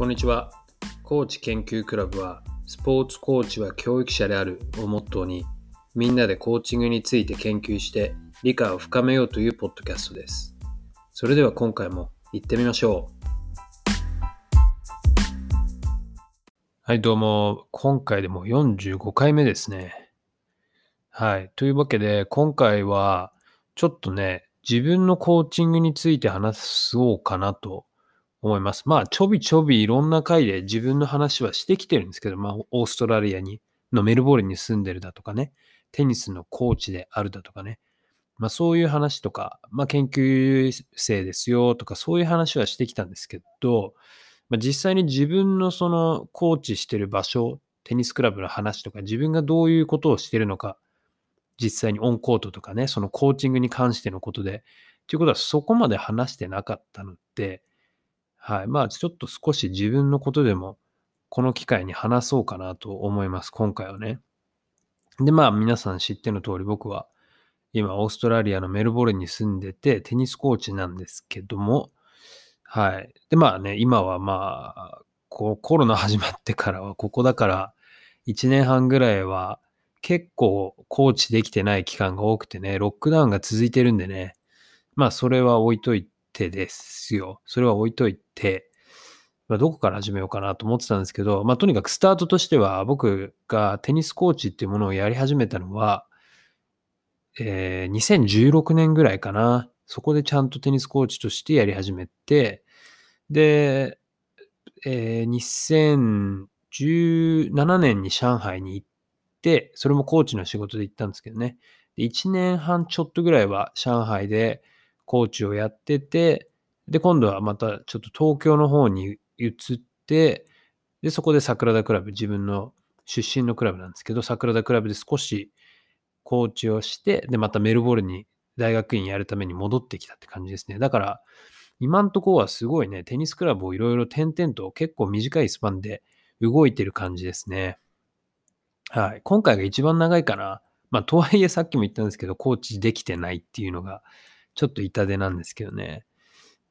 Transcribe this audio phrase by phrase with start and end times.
[0.00, 0.50] こんにちは。
[1.02, 5.44] コーチ研究クラブは、スポーツコーチは教育者であるをモットーに、
[5.94, 10.56] みんなでコーチングについて研究して理解を深めようというポッドキャストです。
[11.12, 13.26] それでは今回も行ってみましょう。
[16.80, 17.66] はい、どうも。
[17.70, 20.12] 今回でも45回目ですね。
[21.10, 21.52] はい。
[21.56, 23.34] というわけで、今回は、
[23.74, 27.84] ちょっとね、自分のコーチングについて話そうかなと
[28.42, 28.84] 思います。
[28.86, 33.60] まあ、ちょびちょびいろんな回で自分の話はしてきてるんですけど、まあ、オーストラリアに、
[33.92, 35.52] のメルボルンに住んでるだとかね、
[35.92, 37.78] テニスのコーチであるだとかね、
[38.38, 43.94] まあそういう話とか、まあ研究生ですよとかそういう話はしてきたんですけど、
[44.48, 50.76] まあ、実際に自分のそのコーチしてる場所、テニスクラブの話とか自分がどういうことをしてるのか、
[51.60, 54.64] 実際にオンコートとかね、そのコーチングに関してのことで、
[55.06, 57.62] ということはそこまで話してなかったので、
[58.42, 58.66] はい。
[58.66, 60.78] まあ、ちょっと少し自分のことでも、
[61.28, 63.50] この機会に話そうかなと思います。
[63.50, 64.18] 今回はね。
[65.20, 67.06] で、まあ、皆さん知っての通り、僕は、
[67.74, 71.90] 今、オーストラリアのメルボルンに住んでて、テニスコーチなんですけども、
[72.62, 73.12] はい。
[73.28, 77.74] で、まあね、今はまあ、こうコロナ始まってからは、ここだから、
[78.26, 79.60] 1年半ぐらいは、
[80.02, 84.34] 結構コーチできてない期間が多くてね、ロックダウンが続いてるんでね、
[84.96, 87.40] まあ、それは置いといてですよ。
[87.46, 88.70] それは置いといて、
[89.48, 96.06] まあ、どこから始めようかなと思ってたんですけど、まあ、とにかくスタートとしては、僕がテニスコーチっていうものをやり始めたのは、
[97.38, 99.68] えー、2016年ぐらいかな。
[99.86, 102.62] そこでちゃんとテニスコーチとしてやり始めて、
[103.28, 103.98] で、
[104.86, 108.86] えー、2017年に上海に行っ
[109.42, 111.56] て、それもコーチの仕事で行ったんですけどね。
[111.96, 114.62] 1年半ちょっとぐらいは上海で
[115.10, 116.48] コーチをやってて、
[116.86, 120.46] で、今度はまたちょっと東京の方に移って、
[121.02, 122.72] で、そこで桜田クラブ、自分の
[123.06, 125.50] 出身のクラブなんですけど、桜田クラブで少し
[126.22, 130.78] コーチをして、で、またメルボルンに大学院やるために戻ってきたって感じですね。
[130.78, 131.20] だから、
[131.80, 136.04] 今んとこはすごいね、テニスクラブをいろいろ点々と結構短いスパンで
[136.40, 137.78] 動いてる感じですね。
[138.90, 139.22] はい。
[139.24, 140.62] 今回が一番長いかな。
[140.92, 144.04] まあ、とはいえさっきも言ったんですけど、コーチできてないっていうのが
[144.54, 146.04] ちょっと痛手なんですけどね。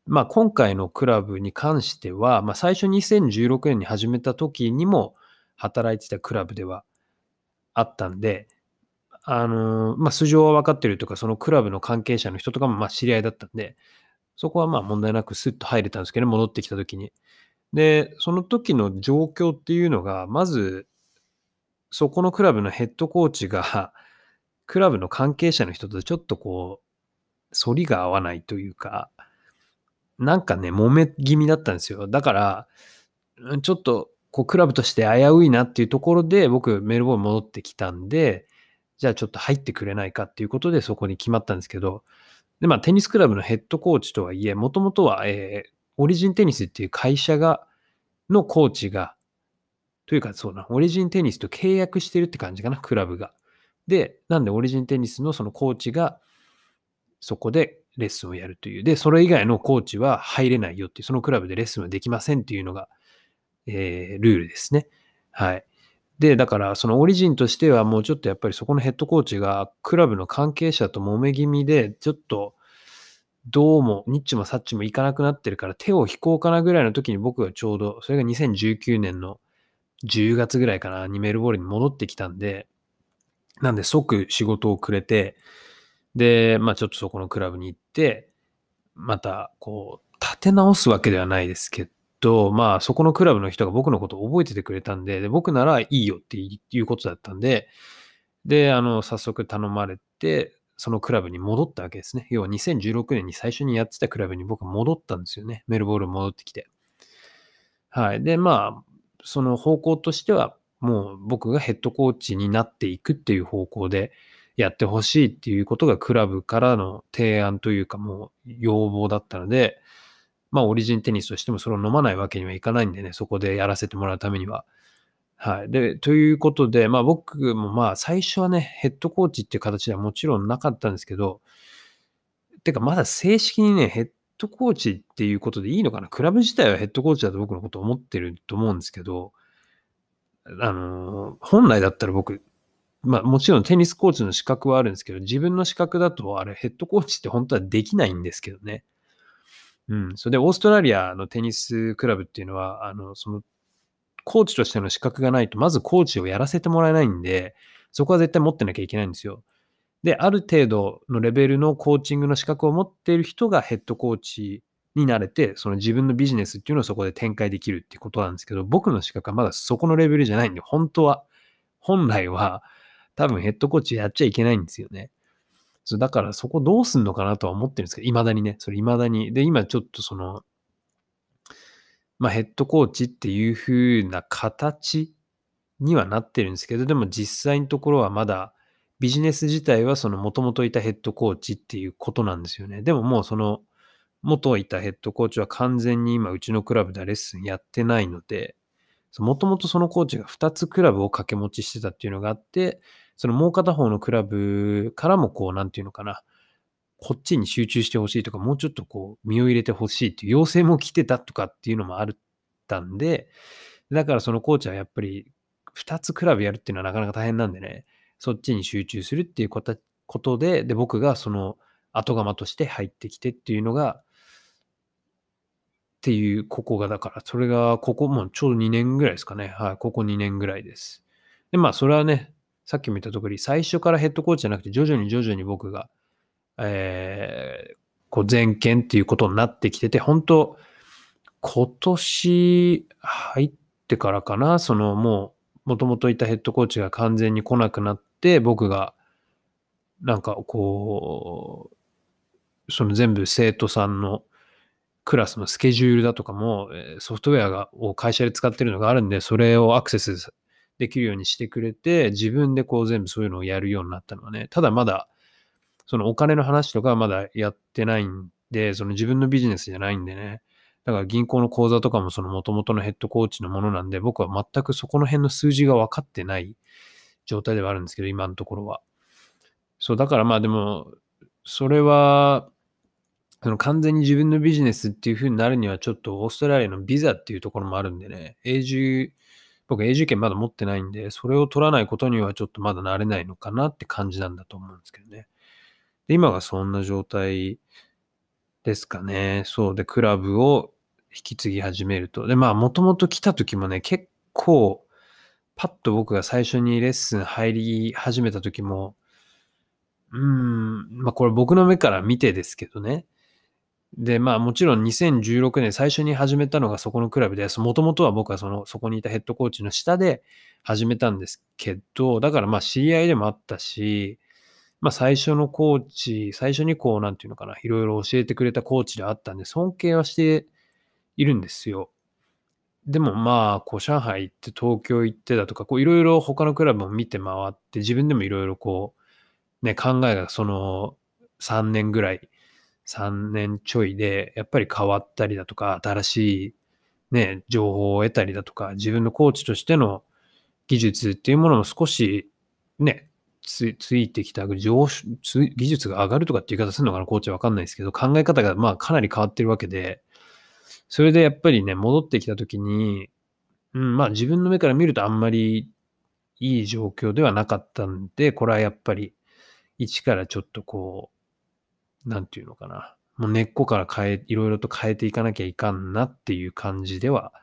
[0.06, 5.16] まあ今回のクラブに関しては、まあ最初2016年に始めた時にも
[5.56, 6.84] 働いてたクラブでは
[7.73, 8.47] あったんで、
[9.23, 13.75] あのまあ素性は分かってるとか、そのクラブの関係者の人とかもまあ知り合いだったんで、
[14.35, 17.12] そこはまあ問題なくスッと入れたんですけど、戻ってきた時に。
[17.73, 20.88] で、その時の状況っていうのが、まず、
[21.91, 23.94] そこのクラブのヘッドコーチが、
[24.66, 26.88] クラブの関係者の人とちょっとこう、
[27.53, 29.09] 反りが合わないというか、
[30.17, 32.07] なんかね、揉め気味だったんですよ。
[32.07, 32.67] だから、
[33.61, 38.47] ちょっと、こう、クラブとして危ういなっていうところで、僕、メルボルン戻ってきたんで、
[38.97, 42.03] じゃあちょっと入ってくれないかっていうことで、そこに決まったんですけど、
[42.59, 47.65] で、まあ、テニスクラブのヘッドコーチとはいえ、もともとは、えー、オリジンテニスっていう会社が、
[48.29, 49.15] のコーチが、
[50.05, 53.33] というかそうな、オリジンテニスと契約してるって感じかな、クラブが。
[53.88, 56.19] で、なんでオリジンテニスのそのコーチが、
[57.19, 58.84] そこでレッスンをやるという。
[58.84, 62.88] で、それ以外のコーチは入れないよっていう、そのクラブでレッスンはできませんっていうのが、
[63.68, 64.88] えー、ルールですね。
[65.31, 65.66] はい。
[66.19, 72.56] で、だから、そのオリジンとしてはもうちょっとやっぱりそこのヘッドコーチがクラブの関係者と揉め気味で、ちょっと、
[73.47, 79.40] どうも、ニッチもサッチもいかなくなってるから手を引こうかなぐらいの時に僕がちょうど、それが2019年の
[80.06, 82.68] 10月ぐらいかな、にメルボールに戻ってきたんで、
[83.62, 85.36] なんで即仕事をくれて、
[86.15, 88.29] で、まあちょっとそこのクラブに行って、
[88.95, 91.89] またこう、立て直すわけではないですけ
[92.21, 97.67] ど、まあそこのクラブの人が僕のことを覚えててくれたんで、で僕ならいいよっていうことだったんで、
[98.45, 102.27] で、あの、早速頼まれて、そのクラブに戻ったわけですね。
[102.29, 105.63] 要は2016年に最初にやってたクラブに僕は戻ったんですよね。
[105.67, 106.67] メルボル戻ってきて。
[107.89, 108.23] はい。
[108.23, 108.83] で、まあ、
[109.23, 114.13] その方向としては、もう僕がヘッドコーチになっていくっていう方向で、
[114.57, 119.78] やってほしいっていうことがクラブからの提案というかもう要望だったので、
[120.51, 124.66] まあオリジンテニスとしてもそれを飲まないわけにはいかないんでね、そこでやらせてもらうためには。
[125.36, 125.72] はい。
[125.72, 131.40] で、ということで、まあ僕もまあ最初はね、ヘッドコーチっていう形ではもちろんなかったんですけど、
[132.66, 136.10] てかまだ正式にね、ヘッドコーチっていうことでいいのかな？
[136.10, 139.31] クラブ自体はヘッドコーチだと僕のこと思ってると思うんですけど、
[140.62, 142.42] あの本来だったら僕、
[143.01, 148.84] まあもちろんテニスコーチの資格はあるんですけど、自分の資格だとあれヘッドコーチって本当はできないんですけどね。
[149.90, 150.18] うん。
[150.18, 153.42] それで、オーストラリアのテニスクラブっていうのは、あの、その、
[154.24, 157.56] コーチとしての資格がないと、まずコーチをやらせてもらえないんで、
[157.92, 159.44] そこは絶対持ってなきゃいけないんですよ。
[160.04, 164.63] で、ある程度のレベルのコーチングの資格を持っている人がヘッドコーチ
[164.96, 171.24] になれて、その自分のビジネスっていうのをそこで展開できるっていうことなんですけど、僕の資格はまだそこのレベルじゃないんで、本当は、
[171.80, 172.62] 本来は
[173.19, 175.12] 多分ヘッドコーチやっちゃいけないんですよね。
[175.83, 179.33] そうだからそこどうすんのかなとは思ってるんですけど、未だにね、それ未だに。
[179.33, 180.42] で、今ちょっとその、
[182.18, 185.13] まあヘッドコーチっていう風な形
[185.81, 188.54] にはなってるんですけど、でも実際のところはまだ
[189.01, 192.83] ビジネス自体はその元々いたヘッドコーチっていうことなんですよね。
[192.83, 193.60] でももうその
[194.22, 198.56] 元いたヘッドコーチは完全に今うちのクラブではレッスンやってないので、
[199.18, 202.80] もともとそのコーチが2つクラブを掛け持ちしてたっていうのがあって、
[203.19, 206.24] そのもう片方のクラブからもこう、なんていうのかな、
[206.95, 212.07] こっちに集中してほしいとか、もうちょっとこう、身を入れてほしいっていう要請も来てたとかっていうのもあっ
[212.68, 213.27] たんで、
[213.92, 215.30] だからそのコーチはやっぱり
[215.75, 217.83] 2つクラブやるっていうのはなかなか大変なんでね、
[218.19, 221.57] そっちに集中するっていうことで、で、僕がその
[221.92, 224.01] 後釜として入ってきてっていうのが、っ
[226.01, 229.50] ていう、ここがだから、それが、ここもちょうど2年ぐらいですかね。
[229.50, 231.04] はい、ここ2年ぐらいです。
[231.51, 232.33] で、まあ、それはね、
[232.69, 235.89] さっきも言った通り、最初からヘッドコーチじゃなくて、徐々に徐々に僕が、
[236.60, 237.77] えー、
[238.12, 240.56] こう、全権っていうことになってきてて、本当
[241.42, 243.51] 今年入っ
[243.88, 245.33] てからかな、そのも
[245.66, 248.94] う、もともといたヘッドコーチが完全に来なくなって、僕が、
[250.04, 251.72] なんかこ
[252.68, 254.22] う、その全部生徒さんの
[255.06, 256.69] クラスのスケジュールだとかも、
[257.00, 260.31] ソフトウェアがを会社で使ってるのがあるんで、それをアクセス
[260.79, 265.07] できるようにしてくれて、自分でこう全部そういうのをやるようになったのはね、ただまだ、
[265.85, 270.41] そのお金の話とかはまだやってないんで、その自分のビジネスじゃないんでね、
[270.85, 276.55] だから銀行の口座とかもその元々のヘッドコーチのものなんで、僕は全くそこの辺の数字が分かってない
[277.25, 278.81] 状態ではあるんですけど、今のところは。
[279.79, 280.93] そう、だからまあでも、
[281.43, 282.49] それは、
[283.43, 289.13] その完全に自分のビジネスっていう風になるにはちょっとオーストラリアのビザっていうところもあるんでね、永住、
[289.69, 295.27] 僕永住権まだ持ってないんで、それを取らないことにはちょっとまだなれないのかなって感じなんだと思うんですけどね。
[296.07, 297.60] で、今がそんな状態
[298.63, 299.44] ですかね。
[299.45, 300.74] そうで、クラブを
[301.16, 302.27] 引き継ぎ始めると。
[302.27, 304.83] で、まあ、もともと来た時もね、結構、
[305.56, 308.95] パッと僕が最初にレッスン入り始めた時も、
[310.12, 313.06] うーん、まあこれ僕の目から見てですけどね。
[313.97, 320.21] で、まあもちろん2016年最初に始めたのがそこのクラブで、もともとは僕はその、そこにいたヘッドコーチの下で
[320.62, 324.19] 始めたんですけど、だからまあ知り合いでもあったし、
[324.81, 330.45] まあ最初のコーチ、最初にこう、なんていうのかな、いろいろ教えてくれたコーチであったんで、尊敬はして
[331.18, 331.89] いるんですよ。
[332.86, 338.94] でもまあ、こう、上海行って東京行ってだとか、こう、いろいろ他のクラブも見て回って、自分でもいろいろこ
[339.62, 340.95] う、ね、考えがその
[341.41, 342.30] 3年ぐらい
[342.89, 346.56] 3年ちょいで、やっぱり変わったりだとか、新しい
[347.12, 350.03] ね、情報を得たりだとか、自分のコーチとしての
[350.68, 352.30] 技術っていうものも少し
[352.80, 353.09] ね、
[353.41, 360.01] ついてきた上技術が上がるとかって言い方するのかな、コーチはわかんないですけど、考え方がまあかなり変わってるわけで、
[360.88, 363.10] それでやっぱりね、戻ってきたときに、
[363.74, 365.69] うん、まあ自分の目から見るとあんまり
[366.39, 369.13] いい状況ではなかったんで、これはやっぱり
[369.77, 371.18] 一からちょっとこう、
[372.10, 372.96] なんていうのかな。
[373.18, 377.34] もう根っこから変え、いろいろと変えていかなきゃいかんなっていう感じでは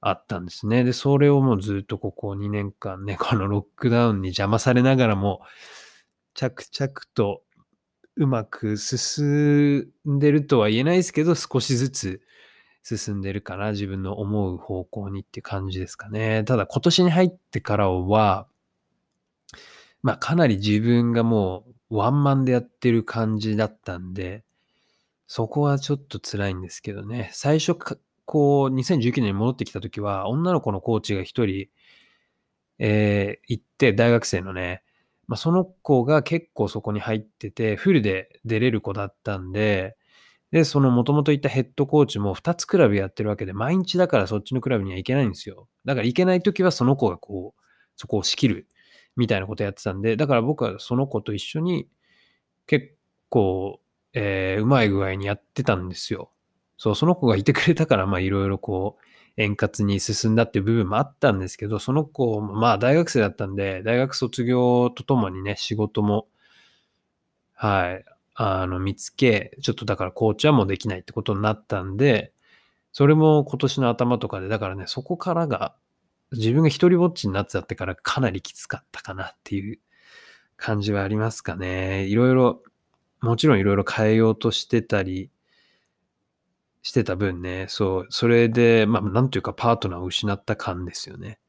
[0.00, 0.84] あったんですね。
[0.84, 5.42] で、それをもうずっとここ2年間ね、 このロックダウンに邪魔されながらも、
[6.34, 7.42] 着々と
[8.16, 12.22] うまく進んでるとは言えないですけど、少しずつ
[12.82, 13.72] 進んでるかな。
[13.72, 16.44] 自分の思う方向にって感じですかね。
[16.44, 18.46] ただ今年に入ってからは、
[20.02, 24.44] まあかなり自分がもうワンマンでやってる感じだったんで、
[25.26, 27.30] そこはちょっと辛いんですけどね。
[27.32, 27.74] 最初、
[28.24, 31.68] こう、2019年に戻ってきた時は、女の子のコーチが一人、
[32.78, 34.82] えー、行って、大学生のね、
[35.26, 39.96] まあ、その子が結構そこに入ってて、フルで出れる子だったんで、
[40.52, 45.68] で、その元々行ったヘッドコーチも2つクラブやってるわけで、毎日だからそっちのクラブには行けないんですよ。
[45.84, 47.62] だから行けない時はその子がこう、
[47.96, 48.68] そこを仕切る
[49.16, 51.88] みたいなことやってたんで、だから僕はその子と一緒に
[52.66, 52.94] 結
[53.28, 53.80] 構、
[54.12, 56.30] えー、うまい具合にやってたんですよ。
[56.78, 59.06] そう、その子がいてくれたから、まあいろいろこう、
[59.36, 66.28] 円滑に進んだっていう部分もあったんですけど、その子、まあ大学生だったんで、大学卒業とともにね、仕事も、
[67.54, 68.04] はい、
[68.34, 72.32] あの、見つけ、ちょっとだからコーチはもできないってことになったんで、
[72.92, 75.74] それも今年の頭とかで、だからね、そこからが、
[76.32, 79.78] 自分が一人ぼっちになっちゃってからかなりきつかったかなっていう
[80.56, 82.06] 感じはありますかね。
[82.06, 82.62] いろいろ、
[83.20, 85.30] もちろんいろいろ変えようとしてたり
[86.86, 91.40] してた分ね、そう、それで、まあ、なんというかパートナーを失った感ですよね。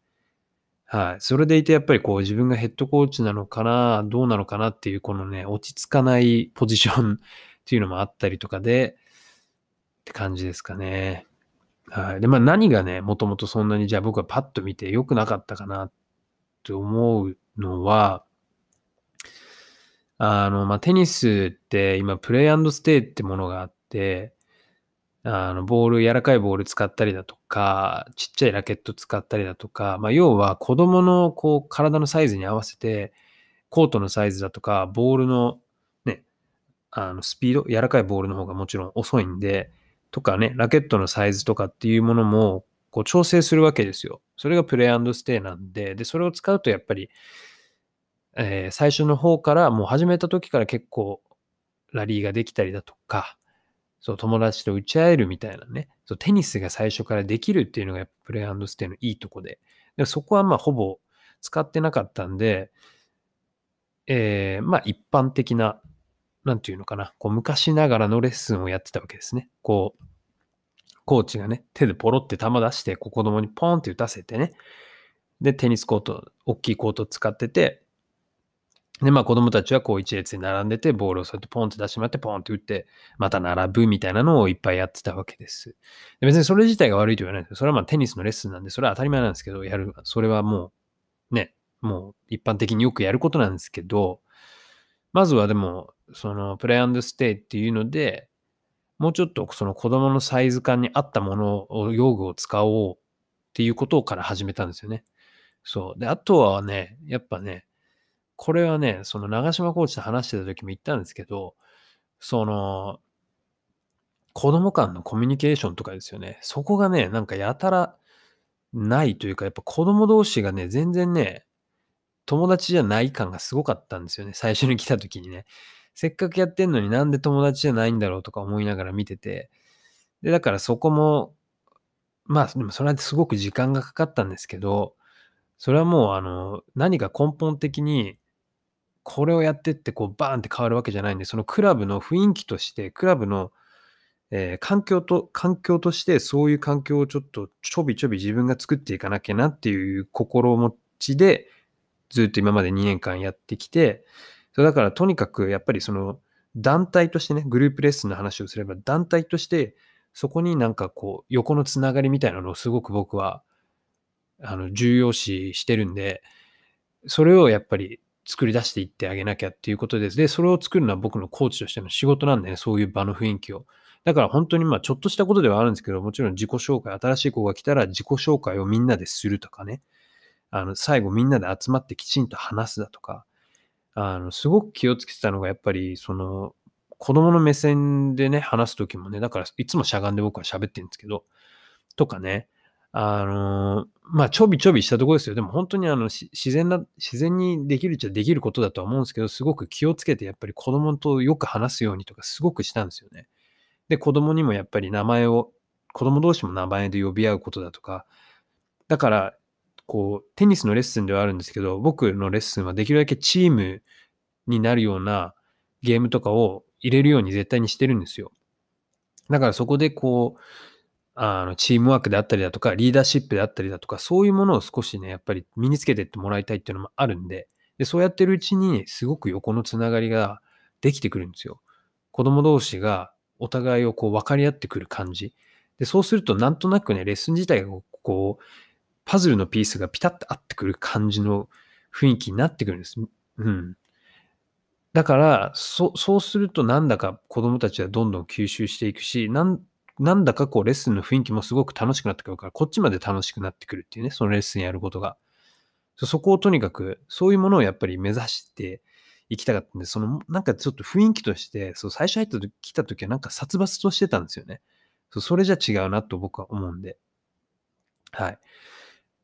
[0.85, 1.21] はい。
[1.21, 7.17] それでいてやっぱりこう自分がヘッドコーチなのかな、どうなのかなっていうこのね、落ち着かないポジションっ
[7.65, 8.95] ていうのもあったりとかで、
[10.01, 11.27] って感じですかね。
[11.89, 12.21] はい。
[12.21, 15.91] で、まあ何がね、もともとそんなにじゃあ僕はパッと見て良くなかったかなっ
[16.63, 18.25] て思うのは、
[20.17, 24.33] あの、まあテニスって今プレイステイってものがあって、
[25.23, 33.11] あの、ボール、柔らかいボール使ったりだとか、ちっちゃいラケット使ったりだとか、まあ、要は子供のこう体のサイズに合わせて、
[33.69, 35.59] コートのサイズだとか、ボールの
[36.05, 36.23] ね、
[36.91, 39.71] あの、スピード、柔らかいボールの方がもちろん遅いんで、
[40.11, 44.21] とかね、ラケットのサイズとかっていうものも、こう調整するわけですよ。
[44.37, 47.09] それがプレイステイなんで、で、それを使うとやっぱり、
[48.35, 51.21] えー、最初の方からもう始めた時から結構
[51.91, 53.37] ラリーができたりだとか、
[53.99, 59.59] そう、友達と打ち合えるみたいなね、そうテニスが最初からできるっていうのがプレイステイのいいとこで、
[59.97, 60.99] でそこはまあほぼ
[61.41, 62.71] 使ってなかったんで、
[64.05, 65.81] えー、まあ一般的な、
[66.47, 69.49] なんていうのかな、こう昔ながらのレッスンをやってたわけですね。
[69.61, 70.03] こう、
[71.05, 74.53] コーチがね、手でポロって球出して、こう子供にポンって打たせてね、
[75.39, 77.83] で、テニスコート、大きいコート使ってて、
[79.01, 82.87] で、まあ子供たちはこう一列に並んでて、ボールをそうやってポンって出してもらって、ポンって打って、
[83.19, 85.75] また並ぶみたいなのをいっぱいやってたわけです。
[86.19, 90.71] で別にそれ自体が悪いと言わないです、それはまあテニスのレッスンなんで、それは当たり前なんですけど、やる、それはも
[91.31, 94.19] う、ね、もう一般的によくやることなんですけど、
[95.13, 98.29] まずはでも、そのプレイステイっていうので、
[98.99, 102.99] もうちょっとその子供のサイズ感に合ったものを、用具を使おうっ
[103.53, 105.03] ていうことから始めたんですよね。
[105.63, 105.99] そう。
[105.99, 107.65] で、あとはね、やっぱね、
[108.37, 111.55] これはね、その長島コーチと話してた時も言ったんですけど、
[112.19, 112.99] その、
[114.33, 116.37] 子供間のコミュニケーションとかですよね。
[116.43, 117.97] そこがね、なんかやたら
[118.73, 121.46] ないというか、やっぱ子供同士がね、全然ね、
[122.27, 124.33] 友達じゃない感がすごかったんですよね。
[124.35, 125.45] 最初に来た時にね。
[125.95, 129.49] せっかくやってんのになんで友達じゃないんだろうとか思いながら見てて。
[130.21, 131.33] で、だからそこも、
[132.25, 134.95] まあ、でもそれはすごく時間がかかったんですけど、
[135.57, 138.19] それはもうあの、何か根本的に
[139.03, 143.53] これをやってってこうバーンって変わるわけじゃないんで、そのクラブの雰囲気として、クラブの、
[144.31, 151.47] えー、環境と、環境としてそういう環境をちょっとちょびちょび自分が作っていかなきゃなっていう心持ちで、
[152.09, 154.05] ずっと今まで2年間やってきて、
[154.53, 156.19] そうだからとにかくやっぱりその
[156.55, 159.75] 団体としてね、グループレッスンの話をすれば団体として
[160.13, 163.43] そこになんかこう横のつながりみたいなのをすごく僕は
[164.41, 166.23] あの重要視してるんで、
[167.05, 170.17] それをやっぱり作り出していってあげなきゃっていうことです。
[170.17, 173.65] で、それを作るのは僕のコーチとしての仕事なんでね、そういう場の雰囲気を。
[174.03, 179.81] だから本当にまあちょっとしたことではあるんですけど、もちろん自己紹介、新しい子が来たら自己紹介をみんなでするとかね、
[180.51, 183.25] あの、最後みんなで集まってきちんと話すだとか、
[183.93, 186.53] あの、すごく気をつけてたのがやっぱり、その、
[186.97, 191.23] 子供の目線でね、話すときもね、だからいつもしゃがんで僕は喋ってるんですけど、
[191.95, 192.47] とかね、
[192.91, 195.35] あの、まあ、ちょびちょびしたところですよ。
[195.35, 203.27] でも本当にあの、自然な、自然にできるっちゃできることだとは思うんですけど、すごく気をつけてやっぱり子供とよく話すようにとかすごくしたんですよね。
[203.89, 205.51] で、子供にもやっぱり名前を、
[205.93, 208.05] 子供同士も名前で呼び合うことだとか、
[208.87, 209.36] だから、
[209.87, 213.81] こう、テニスのレッスンではあるんですけど、僕のレッスンはできるだけチーム
[214.45, 215.33] になるような
[215.81, 218.31] ゲームとかを入れるように絶対にしてるんですよ。
[219.29, 220.41] だからそこでこう、
[221.15, 230.41] あの、チームワークであったりだとか、リーダーシップであったりだとか、そういうものを少しね、やっぱり身につけてってもらいたいっていうのもあるんで、で、そうやってるうちに、すごく横のつながりが
[230.81, 231.61] できてくるんですよ。
[232.11, 235.33] 子供同士がお互いをこう分かり合ってくる感じ。
[235.79, 237.69] で、そうするとなんとなくね、レッスン自体が
[238.03, 238.43] こう、
[239.07, 241.49] パズルのピースがピタッと合ってくる感じの
[241.97, 242.95] 雰囲気になってくるんです。
[243.37, 243.77] うん。
[244.93, 249.61] だから、そそうするとなんだか子供たちはどんどん吸収していくし、なん
[249.99, 255.17] なんだかこうレッスンの雰囲気もすごく楽しくなってくるから、こっちまで楽しくなってくるっていうね、そのレッスンやることが。
[255.97, 258.81] そこをとにかく、そういうものをやっぱり目指して
[259.29, 264.61] いきたかったんで、その、なんかちょっと雰囲気として、そう、最初入った時、来た時はなんか殺伐としてたんですよね。
[265.11, 266.97] そうそれじゃ違うなと僕は思うんで。
[268.11, 268.39] はい。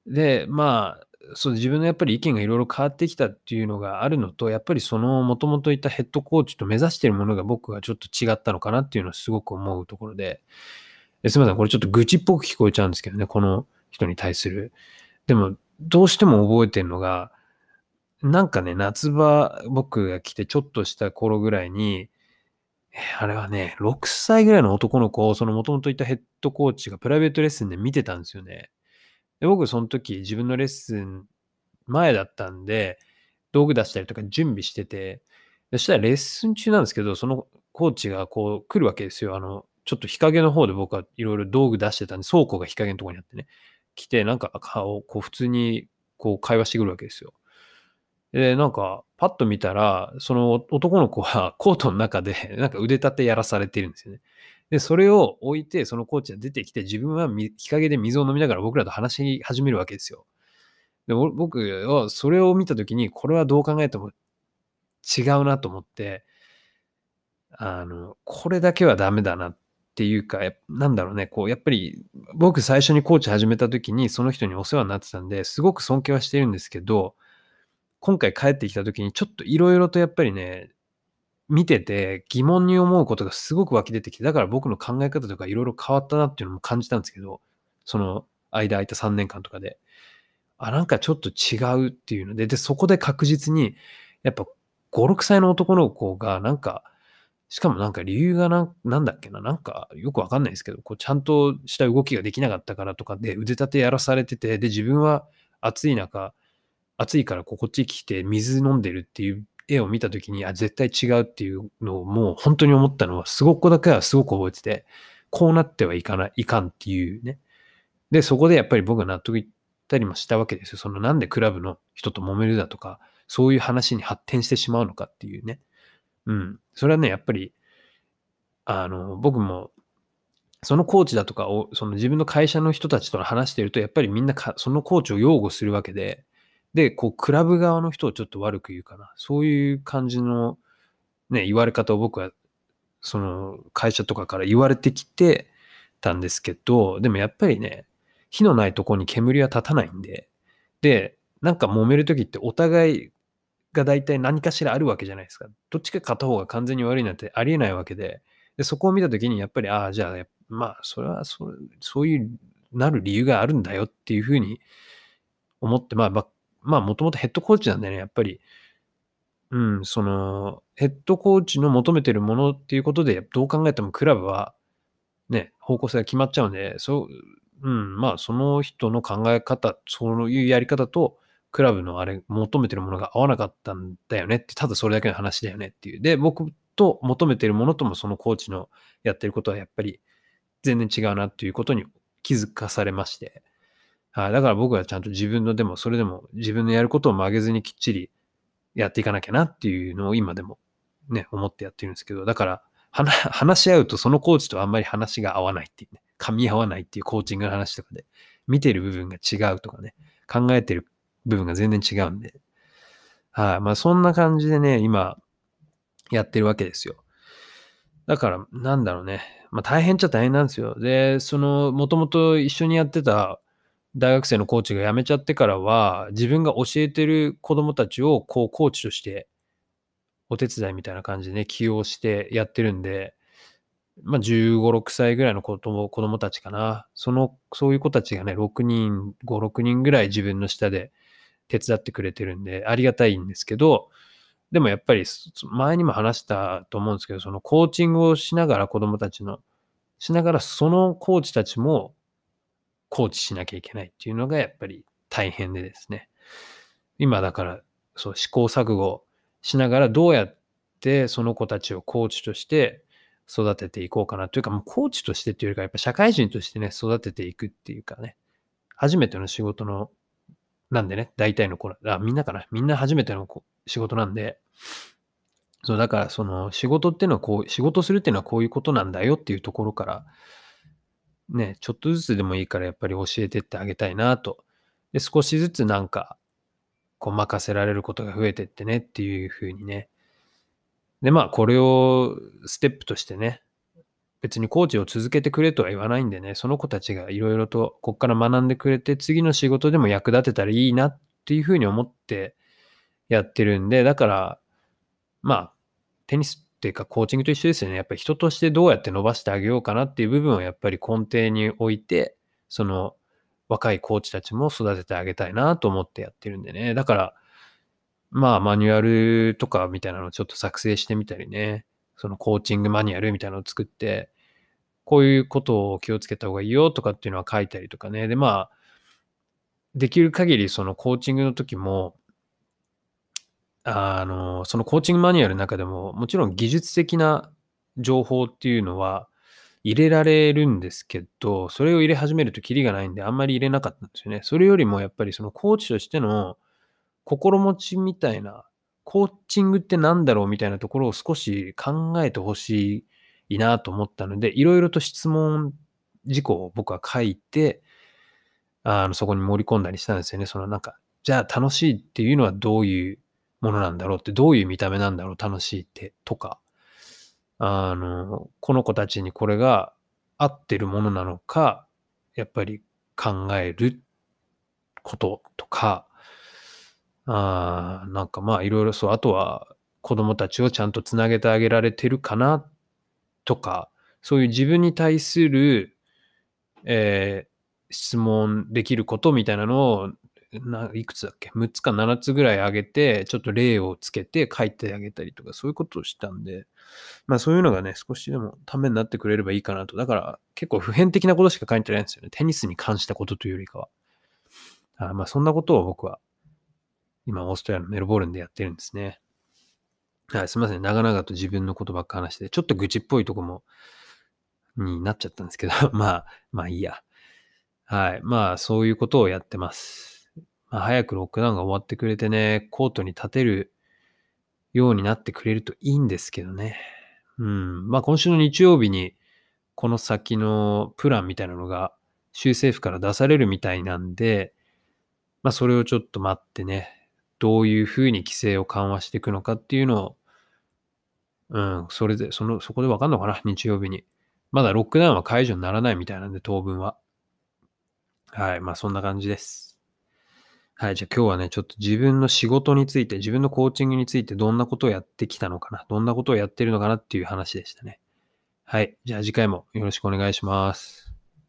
[0.07, 10.41] で、まあ、そう自分のやっぱり意見がいろいろ変わってきたっていうのがあるのと、やっぱりそのもともといたヘッドコーチと目指しているものが僕はちょっと違ったのかなっていうのはすごく思うところで、
[11.27, 14.74] すみません、これちょっと愚痴っぽく聞こえちゃうんですけどね、この人に対する。
[15.27, 17.31] でも、どうしても覚えてるのが、
[18.22, 22.10] なんかね、夏場、僕が来てちょっとした頃ぐらいに、
[23.19, 28.69] あれはね、6歳ぐらいの男の子を、その元々いたヘッドコーチがプライベートレッスンで見てたんですよね。
[29.44, 31.26] で僕、その時自分のレッスン
[31.86, 32.98] 前だったんで、
[33.52, 35.22] 道具出したりとか準備してて、
[35.74, 39.36] そしたらレッスン中なんですけど、そのコーチがこう来るわけですよ。
[39.36, 43.48] あの、ちょっと日陰の方で僕はいろいろ道具出してたんで、倉庫が日陰のところにあってね、
[43.96, 47.34] 来て、なんか顔、こう普通にこう会話してくるわけですよ。
[48.32, 54.22] で、なんか、パッと見たら、その男の子はコートの中で、なんか腕立てやらされてるんですよね。
[54.70, 60.25] で、それを置いて、そのコーチが出てきて、自分は日陰で水を飲みながら僕らと話し始めるわけですよ。
[61.08, 64.12] で僕はそれを見たときに、これはどう考えても
[65.17, 66.24] 違うなと思って、
[67.58, 69.58] あの、これだけはダメだなっ
[69.96, 70.39] ていうか、
[70.70, 72.03] なんだろうね、こう、やっぱり
[72.34, 77.15] 僕最初にコーチ始めたときにその人にお世話になってたんで、すごく尊敬はしてるんですけど、
[78.00, 80.72] 今回帰ってきた時にちょっといろいろとやっぱりね、
[81.53, 87.41] 見てて疑問に思うことがすごく湧き出てきて、だから僕の考え方とかいろいろ変わったなっていうのも感じたんですけど、
[87.86, 89.77] その間空いた3年間とかで。
[90.57, 93.75] あ、なんかちょっと違うっていうので、で、そこで確実に、
[94.24, 94.45] やっぱ
[94.91, 96.83] 5、6歳の男の子がなんか、
[97.50, 105.27] しかもなんか理由がななんだっけな、なんかよくわかんないですけど、こうちゃんとした動きができなかったからとかで腕立てやらされてて、で、自分は
[105.62, 106.33] 暑い中、
[106.98, 114.86] 暑いからこっち来て水飲んでるっていう絵を見た時に、あ、絶対違うっていうのをもう本当に思ったのは、すごくだけはすごく覚えてて、
[115.29, 117.39] こうなってはいかない、いかんっていうね。
[118.12, 119.48] で、そこでやっぱり僕が納得いっ
[119.88, 120.77] たりもしたわけですよ。
[120.77, 125.60] そのなんでクラブの人と揉めるだとか、そういう話に発展してしまうのかっていうね。
[126.25, 126.60] うん。
[126.74, 127.53] それはね、やっぱり、
[128.65, 129.72] あの、僕も、
[130.62, 136.24] そのコーチだとかを、その自分の会社の人たちと話していると、やっぱりみんなそのコーチを擁護するわけで、
[136.74, 139.12] で、こう、クラブ側の人をちょっと悪く言うかな。
[139.16, 140.57] そういう感じの、
[141.29, 142.31] ね、言われ方を僕は、
[143.01, 145.48] その、会社とかから言われてきて
[146.01, 147.86] たんですけど、でもやっぱりね、
[148.29, 150.29] 火のないとこに煙は立たないんで、
[150.81, 153.12] で、なんか揉めるときってお互い
[153.74, 155.48] が大体何かしらあるわけじゃないですか。
[155.70, 158.22] どっちか片方が完全に悪いなんてありえないわけで、
[158.57, 162.31] でそこを見たときにやっぱり、ああ、じゃあ、まあ、それはそ、そういう
[162.74, 164.59] なる理由があるんだよっていうふうに
[165.62, 166.27] 思って、まあ、
[166.64, 168.40] まあもともとヘッドコーチなんでね、やっぱり、
[169.52, 174.56] うん、その、ヘッドコーチの求めてるものっていうことで、どう考えてもクラブは、
[175.30, 177.08] ね、方向性が決まっちゃうんで、そ
[177.62, 181.18] う、うん、まあその人の考え方、そういうやり方と、
[181.52, 186.02] クラブのあれ、求めてるものが合わなかったんだよねって、ただそれだけの話だよねっていう。
[186.02, 188.70] で、僕と求めてるものともそのコーチの
[189.04, 190.00] やってることはやっぱり
[190.64, 191.86] 全然違うなっていうことに
[192.24, 193.44] 気づかされまして。
[194.14, 194.32] はい。
[194.32, 198.10] だから僕はちゃんと自分のでも、それでも自分のやることを曲げずにきっちり
[198.76, 200.60] やっていかなきゃなっていうのを今でも
[201.10, 208.06] ね、思ってやってるんですけど、だから 話し合うとそのコーチとあんまり話が合わないっていうね、噛み合わないっていうコーチングの話とかで、
[208.48, 209.96] 見てる部分が違うとかね、
[210.28, 210.88] 考えてる
[211.26, 212.36] 部分が全然違うんで、
[213.32, 213.62] はい。
[213.62, 215.18] まあそんな感じでね、今
[216.12, 216.96] やってるわけですよ。
[218.06, 219.22] だから、なんだろうね。
[219.52, 220.76] まあ大変っちゃ大変なんですよ。
[220.80, 223.40] で、その、もともと一緒にやってた
[223.96, 229.27] 大学生のコーチが辞めちゃってからは、自分が教えてる子供たちを、こう、コーチとして、
[230.29, 233.14] お手伝いみたいな感じでね、起用してやってるんで、
[234.01, 236.88] まあ、15、6歳ぐらいの子供子供たちかな。
[236.96, 240.92] その、そういう子たちがね、6人、5、6人ぐらい自分の下で
[241.48, 243.90] 手伝ってくれてるんで、ありがたいんですけど、
[244.51, 245.03] でもやっぱり、
[245.51, 249.40] 前にも話したと思うんですけど、そのコーチングをしながら子供たちの、
[250.00, 251.96] しながらそのコーチたちも
[252.94, 256.10] コーチしなきゃいけないっていうのがやっぱり大変でですね。
[257.00, 257.62] 今だから、
[257.96, 259.03] そう試行錯誤
[259.42, 260.38] しながらどうやっ
[260.79, 262.84] てその子たちをコーチとして
[263.27, 268.16] 育てていこうかなというか、もうコーチとしてっていうよりか、やっぱ社会人としてね、育てていくっていうかね、
[268.75, 269.90] 初めての仕事の、
[270.70, 273.27] なんでね、大体の子、あ、みんなかな、みんな初めての
[273.66, 274.38] 仕事なんで、
[275.64, 280.06] そう、だからその仕事っていうのはこう、仕事するっていうのはこういうことなんだよっていうところから、
[281.29, 284.44] ね、ちょっとずつでもいいからやっぱり教えてってあげたいなと。
[284.92, 286.18] で、少しずつなんか、
[287.00, 289.90] こう任せられることが増えてってねっていうふうにね。
[291.01, 293.42] で、まあこれをステップとしてね、
[294.22, 302.36] 別にコーチを続けてくれとは言わないんでね、その子たちがいろいろとこっから学んでくれて、次の仕事でも役立てたらいいなっっていうふうに思って
[303.07, 304.40] やってるんで、だから、
[305.22, 305.53] まあ、
[306.05, 307.76] テニスっていうかコーチングと一緒ですよね。
[307.76, 312.16] やっぱり人としてどうやって伸ばしてあげようかなっていう部分をやっぱり根底に置いて、
[312.48, 312.96] その
[313.50, 316.74] 若いコーチたちも育ててあげたいなと思ってやってるんでね。
[316.74, 317.14] だから、
[318.12, 321.66] まあマニュアルとかみたいなのをちょっと作成してみたりね。
[321.98, 324.10] そのコーチングマニュアルみたいなのを作って、
[324.86, 328.08] こういうことを気をつけた方がいいよとかっていうのは書いたりとかね。
[328.08, 328.50] で、まあ、
[329.76, 331.98] できる限りそのコーチングの時も、
[333.64, 337.32] あの、そのコーチングマニュアルの中でも、もちろん技術的な
[337.78, 339.08] 情報っていうのは
[339.64, 344.20] 入れられるんですけど、それを入れ始めるとキリがないんで、あんまり入れなかったんですよね。
[344.24, 346.38] それよりもやっぱりそのコーチとしての
[347.06, 348.46] 心持ちみたいな、
[348.84, 352.86] コーチングって何だろうみたいなところを少し考えてほし
[353.30, 355.54] いなと思ったので、いろいろと質問
[356.06, 357.62] 事項を僕は書いて、
[358.64, 360.26] あの、そこに盛り込んだりしたんですよね。
[360.26, 363.00] そのなんか、じゃあ楽しいっていうのはどういう
[363.44, 366.40] ものなんだろうって、どういう見た目なんだろう、楽しいって、とか、
[367.40, 369.74] あの、この子たちにこれが
[370.18, 371.68] 合ってるものなのか、
[372.16, 372.62] やっぱり
[372.96, 373.84] 考える
[374.82, 375.88] こととか、
[377.06, 379.46] あなんかまあいろいろそう、あとは
[379.82, 382.50] 子供たちをちゃんとつなげてあげられてるかな
[383.25, 383.70] とか、
[384.01, 385.75] そういう自分に対する、
[386.64, 389.92] えー、質問できることみたいなのを
[390.39, 396.46] ないくつだっけ ?6 つか7つぐらい上げて、ちょっと例をつけて書いてあげたりとか、そういうことをしたんで、
[397.07, 399.77] まあそういうのがね、少しでもためになってくれればいいかなと。
[399.77, 402.09] だから結構普遍的なことしか書いてないんですよね。
[402.11, 403.67] テニスに関したことというよりかは。
[404.77, 406.00] あまあそんなことを僕は
[407.05, 409.00] 今オーストラリアのメルボルンでやってるんですね。
[410.09, 410.61] はい、すみません。
[410.61, 413.43] 長々と自分のことばっか話して、ちょっと愚痴っぽいとこも、
[414.57, 416.83] になっちゃったんですけど、 まあ、まあいいや。
[417.65, 418.01] はい。
[418.03, 419.93] まあ、そういうことをやってます。
[420.53, 423.51] ま、早くロックダウンが終わってくれてね、コートに立てる
[424.53, 426.57] ようになってくれるといいんですけどね。
[427.18, 427.68] うん。
[427.70, 428.94] まあ今週の日曜日に、
[429.55, 431.74] この先のプランみたいなのが、
[432.11, 434.31] 州政府から出されるみたいなんで、
[435.24, 436.87] まあそれをちょっと待ってね、
[437.18, 439.98] どういうふうに規制を緩和していくのかっていうのを、
[441.29, 443.85] うん、それで、その、そこでわかんのかな日曜日に。
[444.31, 446.77] まだロックダウンは解除にならないみたいなんで、当分は。
[448.11, 448.39] はい。
[448.39, 449.52] まあそんな感じです。
[450.55, 457.79] はい、じゃあ今日はね、ちょっと自分の仕事について、自分のコーチングについてどんなことをやってきたのかな、どんなことをやってるのかなっていう話でしたね。
[458.46, 460.93] はい、じゃあ次回もよろしくお願いします。